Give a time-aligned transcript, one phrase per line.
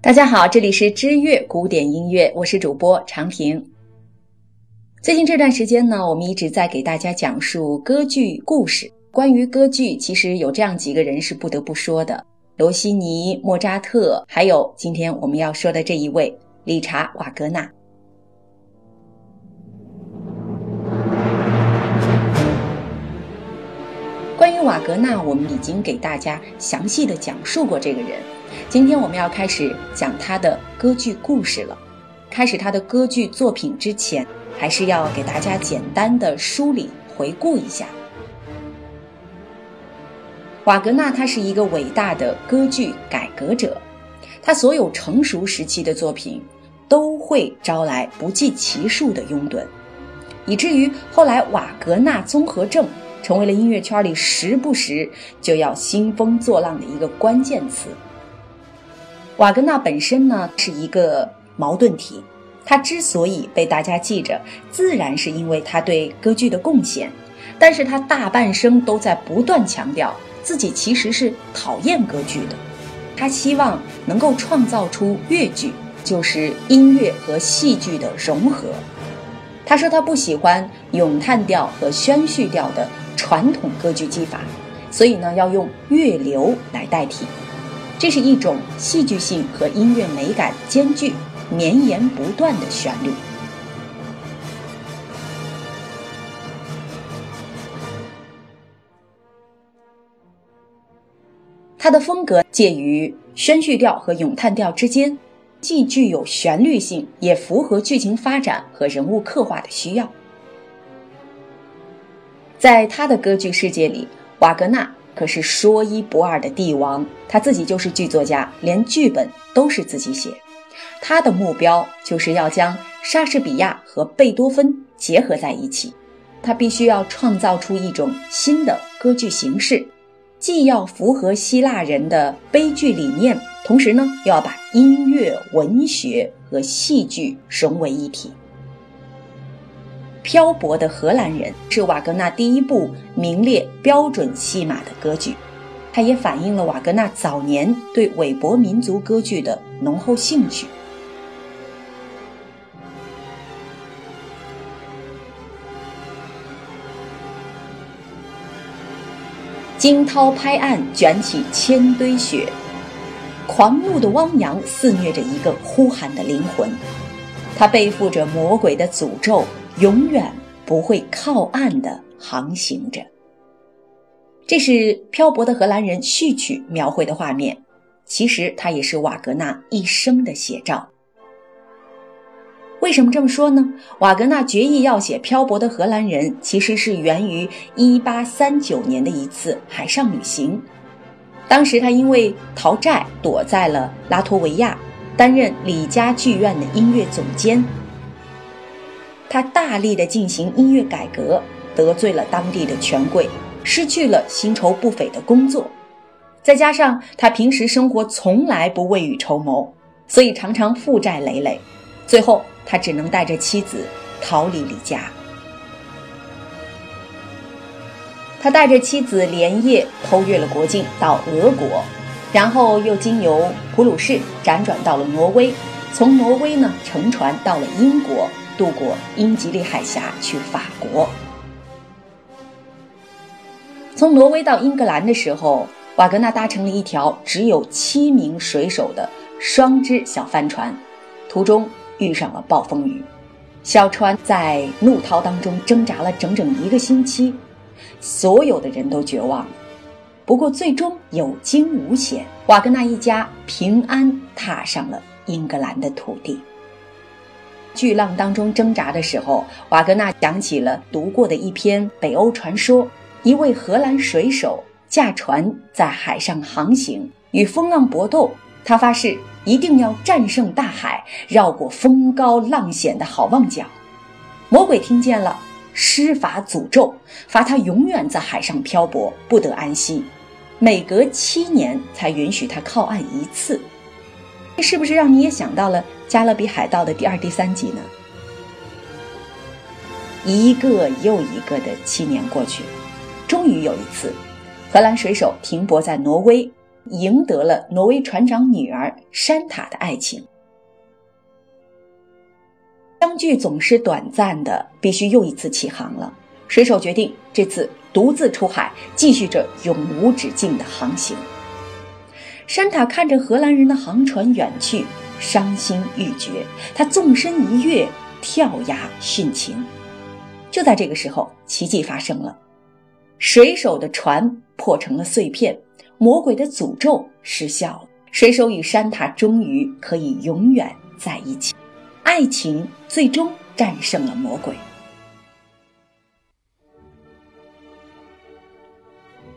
[0.00, 3.62] 大家好，这里是知乐古典音乐，我是主播长平。
[5.02, 8.90] 最近这段时间呢，我们一直在给大家讲述歌剧故事。
[9.10, 12.24] 关于歌剧，其实有这样几个人是不得不说的：
[12.56, 16.34] 罗西尼、莫扎特，还有今天我们要说的这一位
[16.64, 17.70] 理查·瓦格纳。
[24.68, 28.20] 瓦格纳，我们已经给大家详细的讲述过这个人。
[28.68, 31.78] 今天我们要开始讲他的歌剧故事了。
[32.28, 34.26] 开始他的歌剧作品之前，
[34.58, 37.86] 还是要给大家简单的梳理回顾一下。
[40.64, 43.74] 瓦格纳他是一个伟大的歌剧改革者，
[44.42, 46.42] 他所有成熟时期的作品
[46.86, 49.64] 都会招来不计其数的拥趸，
[50.44, 52.86] 以至于后来瓦格纳综合症
[53.22, 57.88] 成为了音乐圈里时不时就要兴风作浪的一个关键词。
[59.36, 62.22] 瓦格纳本身呢是一个矛盾体，
[62.64, 67.10] 他之所以被大家记着，自然是因为他对歌剧的贡献，
[67.58, 72.56] 但是他大半生都在不断强调自己其实是讨厌歌剧的，
[73.16, 78.70] 他希望能够创造出乐剧，就是音乐和戏剧的融合。
[79.64, 84.40] 他说他不喜欢咏叹调和宣叙调的传统歌剧技法，
[84.92, 87.26] 所以呢要用乐流来代替。
[87.98, 91.12] 这是一种戏剧性和音乐美感兼具、
[91.50, 93.10] 绵延不断的旋律。
[101.76, 105.18] 它的风格介于宣叙调和咏叹调之间，
[105.60, 110.08] 既具有旋律性，也符合剧情发展和人物刻画的需要。
[112.58, 114.06] 在他的歌剧世界里，
[114.40, 114.90] 瓦格纳。
[115.14, 120.30] 可是说一不二的帝王，他自己就是剧作家，连剧本都是自己写。
[121.00, 125.92] 他的目标就是要将莎士比亚和贝多芬结合在一起。
[126.40, 129.84] 他必须要创造出一种新的歌剧形式，
[130.38, 138.30] 既要符合希腊人的悲剧理念，同时呢，又要把音乐、文学和戏剧融为一体。
[140.28, 145.34] 漂泊的荷兰人是瓦格纳第一部名列标准戏码的歌剧，
[145.90, 150.66] 它也反映了瓦格纳早年对韦伯民族歌剧的浓厚兴趣。
[159.78, 162.52] 惊涛拍岸，卷起千堆雪，
[163.46, 166.70] 狂怒的汪洋肆虐着一个呼喊的灵魂，
[167.56, 169.42] 他背负着魔鬼的诅咒。
[169.80, 170.24] 永远
[170.66, 173.00] 不会靠岸的航行着。
[174.46, 177.56] 这是漂泊的荷兰人序曲描绘的画面，
[178.04, 180.88] 其实它也是瓦格纳一生的写照。
[182.80, 183.72] 为什么这么说呢？
[183.98, 190.60] 瓦格纳决意要写漂泊的荷兰人，其实是源于1839年的一次海上旅行。
[191.46, 194.78] 当时他因为逃债，躲在了拉脱维亚，
[195.16, 197.62] 担任里加剧院的音乐总监。
[199.28, 201.42] 他大力的进行音乐改革，
[201.76, 203.28] 得罪了当地的权贵，
[203.62, 205.70] 失去了薪酬不菲的工作，
[206.42, 209.72] 再加上他平时生活从来不未雨绸缪，
[210.06, 211.60] 所以常常负债累累。
[212.06, 213.84] 最后，他只能带着妻子
[214.22, 215.00] 逃离离家。
[218.40, 221.82] 他带着妻子连夜偷越了国境到俄国，
[222.32, 225.52] 然后又经由普鲁士辗转到了挪威，
[225.92, 228.26] 从挪威呢乘船到了英国。
[228.58, 231.08] 渡过英吉利海峡去法国。
[233.94, 239.08] 从挪威到英格兰的时候，瓦格纳搭乘了一条只有七名水手的
[239.40, 240.74] 双只小帆船，
[241.28, 243.02] 途中遇上了暴风雨，
[243.64, 247.34] 小船在怒涛当中挣扎了整整一个星期，
[248.00, 249.48] 所有的人都绝望了。
[250.24, 256.38] 不过最终有惊无险，瓦格纳一家平安踏上了英格兰的土地。
[257.78, 262.88] 巨浪当中挣扎的时候，瓦格纳想起了读过的一篇北欧传说：
[263.22, 268.32] 一位荷兰水手驾船在海上航行，与风浪搏斗。
[268.64, 273.64] 他发誓一定要战胜大海，绕过风高浪险的好望角。
[274.48, 275.38] 魔鬼听见了，
[275.72, 276.92] 施法诅咒，
[277.28, 280.02] 罚他永远在海上漂泊，不得安息，
[280.58, 283.60] 每隔七年才允许他靠岸一次。
[284.56, 285.78] 这是不是让你也想到了？
[286.08, 287.82] 《加勒比海盗》的第二、第三集呢？
[290.24, 292.64] 一个又一个的七年过去，
[293.28, 294.12] 终于有一次，
[294.72, 296.50] 荷兰水手停泊在挪威，
[296.86, 300.26] 赢得了挪威船长女儿山塔的爱情。
[303.00, 306.12] 相聚总是短暂的，必须又一次起航了。
[306.48, 311.16] 水手决定这次独自出海，继续着永无止境的航行。
[312.46, 314.84] 山塔看着荷兰人的航船远去，
[315.18, 316.44] 伤心欲绝。
[316.74, 317.88] 他纵身一跃，
[318.20, 319.64] 跳崖殉情。
[320.50, 322.36] 就在这个时候，奇迹发生了，
[323.18, 325.58] 水手的船破成了碎片，
[325.98, 327.88] 魔鬼的诅咒失效了。
[328.10, 331.54] 水手与山塔终于可以永远在一起。
[332.02, 334.54] 爱情最终战胜了魔鬼。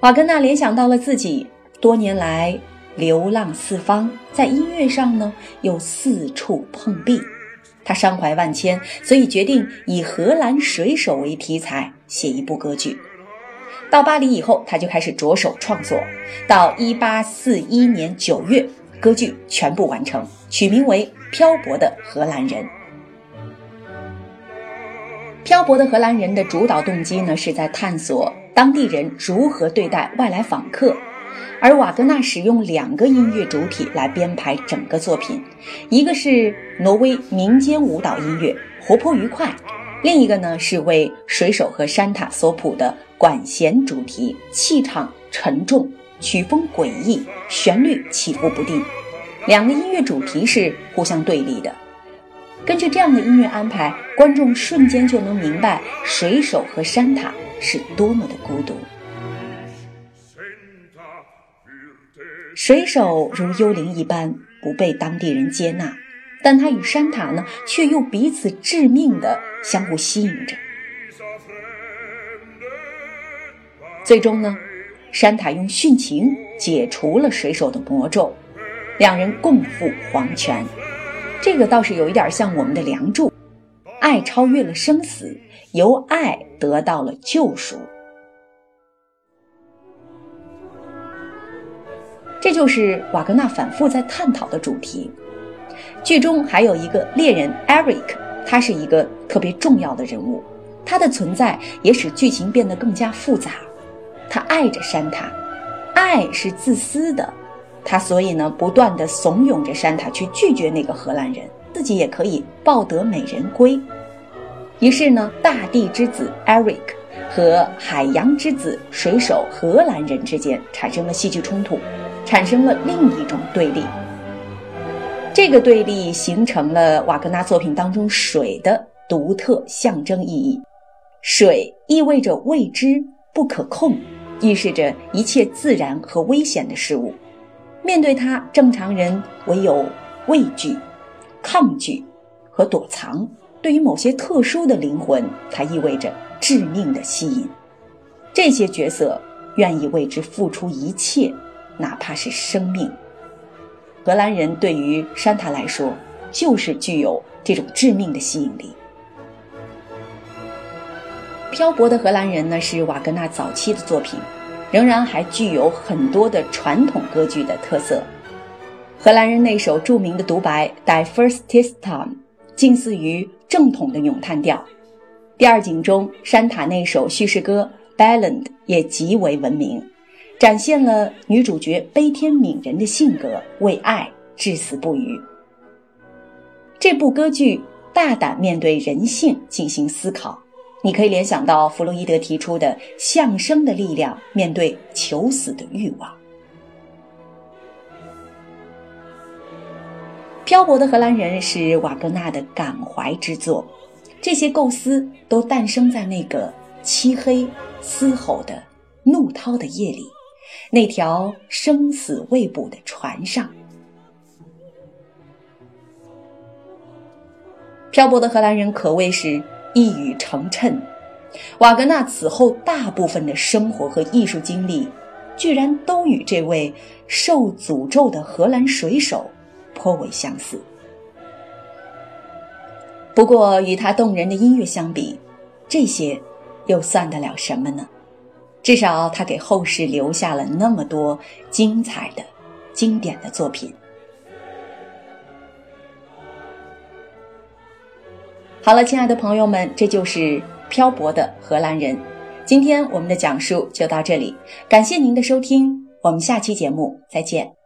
[0.00, 1.46] 瓦格纳联想到了自己
[1.80, 2.58] 多年来
[2.96, 7.20] 流浪四方，在音乐上呢又四处碰壁，
[7.84, 12.98] 他伤怀万千，所以决定以荷兰水手为题材写一部歌剧。
[13.90, 15.98] 到巴黎以后，他就开始着手创作，
[16.46, 18.66] 到一八四一年九月，
[19.00, 21.12] 歌剧全部完成，取名为。
[21.34, 22.68] 漂泊的荷兰人，
[25.44, 30.94] 漂泊的荷兰人的主导动机呢，是在探索当地人如何对待外来访客。
[31.60, 35.42] 而瓦格纳使用两个音乐主体来编排整个作品，
[35.88, 39.48] 一个是挪威民间舞蹈音乐，活泼愉快；
[40.02, 45.90] 另一个呢是为水手和山塔所谱的管弦主题，气场沉重，
[46.20, 48.84] 曲风诡异，旋律起伏不定。
[49.46, 51.72] 两个音乐主题是互相对立的。
[52.64, 58.76] 根据这样的音乐安排，观众瞬间就能明白水手和山塔是多么的孤独。
[62.54, 65.96] 水手如幽灵一般不被当地人接纳，
[66.42, 70.54] 但他与山塔呢，却又彼此致命的相互吸引着。
[74.04, 74.56] 最终呢，
[75.12, 78.34] 山塔用殉情解除了水手的魔咒。
[78.98, 80.64] 两人共赴黄泉，
[81.40, 83.32] 这个倒是有一点像我们的梁祝，
[84.00, 85.36] 爱超越了生死，
[85.72, 87.78] 由爱得到了救赎。
[92.42, 95.08] 这就是瓦格纳反复在探讨的主题。
[96.02, 100.42] 剧中还有一个猎人 Eric，他是一个特别重要的人物，
[100.84, 103.52] 他的存在也使剧情变得更加复杂。
[104.28, 105.30] 他爱着山塔，
[105.94, 107.32] 爱是自私的。
[107.84, 113.78] 他所以呢，不断的怂恿着山塔去拒绝那个荷兰人，自己也可以抱得美人归。
[114.80, 116.80] 于是呢，大地之子 Eric
[117.30, 121.78] 和海洋之子水手荷兰人之间产生了戏剧冲突，
[122.24, 123.84] 产生了另一种对立。
[125.34, 130.60] 这个对立形成了瓦格纳作品当中水的独特象征意义。
[131.22, 133.02] 水意味着未知、
[133.32, 133.96] 不可控，
[134.40, 137.14] 预示着一切自然和危险的事物。
[137.82, 139.86] 面对它，正常人唯有
[140.26, 140.76] 畏惧、
[141.42, 142.04] 抗拒
[142.50, 143.26] 和躲藏。
[143.60, 147.48] 对于某些特殊的灵魂，它意味着致命的吸引。
[148.32, 149.20] 这些角色
[149.56, 151.32] 愿意为之付出一切，
[151.82, 152.90] 哪怕是生命。
[154.04, 155.92] 荷兰人对于山塔来说，
[156.30, 158.72] 就是具有这种致命的吸引力。
[161.50, 164.18] 漂泊的荷兰人呢，是瓦格纳早期的作品。
[164.72, 168.02] 仍然还具有很多的传统歌剧的特色。
[168.98, 171.40] 荷兰人那首著名的独白《Die First
[171.82, 172.06] Time》
[172.56, 174.64] 近似于正统的咏叹调。
[175.36, 179.84] 第二景中，山塔那首叙事歌《Ballad》也极为闻名，
[180.42, 185.16] 展现了女主角悲天悯人的性格，为爱至死不渝。
[186.80, 187.60] 这部歌剧
[187.94, 190.36] 大胆面对人性进行思考。
[190.82, 196.12] 你可以联想到弗洛伊德提出的相声的力量，面对求死的欲望。
[200.44, 203.64] 漂泊的荷兰人是瓦格纳的感怀之作，
[204.20, 207.46] 这些构思都诞生在那个漆黑、
[207.80, 208.60] 嘶吼的、
[209.04, 210.02] 怒涛的夜里，
[210.70, 213.48] 那条生死未卜的船上。
[217.90, 219.42] 漂泊的荷兰人可谓是。
[219.74, 220.78] 一语成谶，
[221.56, 224.86] 瓦格纳此后大部分的生活和艺术经历，
[225.34, 226.70] 居然都与这位
[227.06, 229.30] 受诅咒的荷兰水手
[229.74, 230.60] 颇为相似。
[233.14, 235.18] 不过，与他动人的音乐相比，
[235.66, 236.20] 这些
[236.66, 237.88] 又算得了什么呢？
[238.62, 241.18] 至少他给后世留下了那么多
[241.50, 242.22] 精彩的、
[242.72, 243.72] 经典的作品。
[248.62, 251.98] 好了，亲爱的朋友们，这就是漂泊的荷兰人。
[252.44, 254.36] 今天我们的讲述就到这里，
[254.68, 257.61] 感谢您的收听，我们下期节目再见。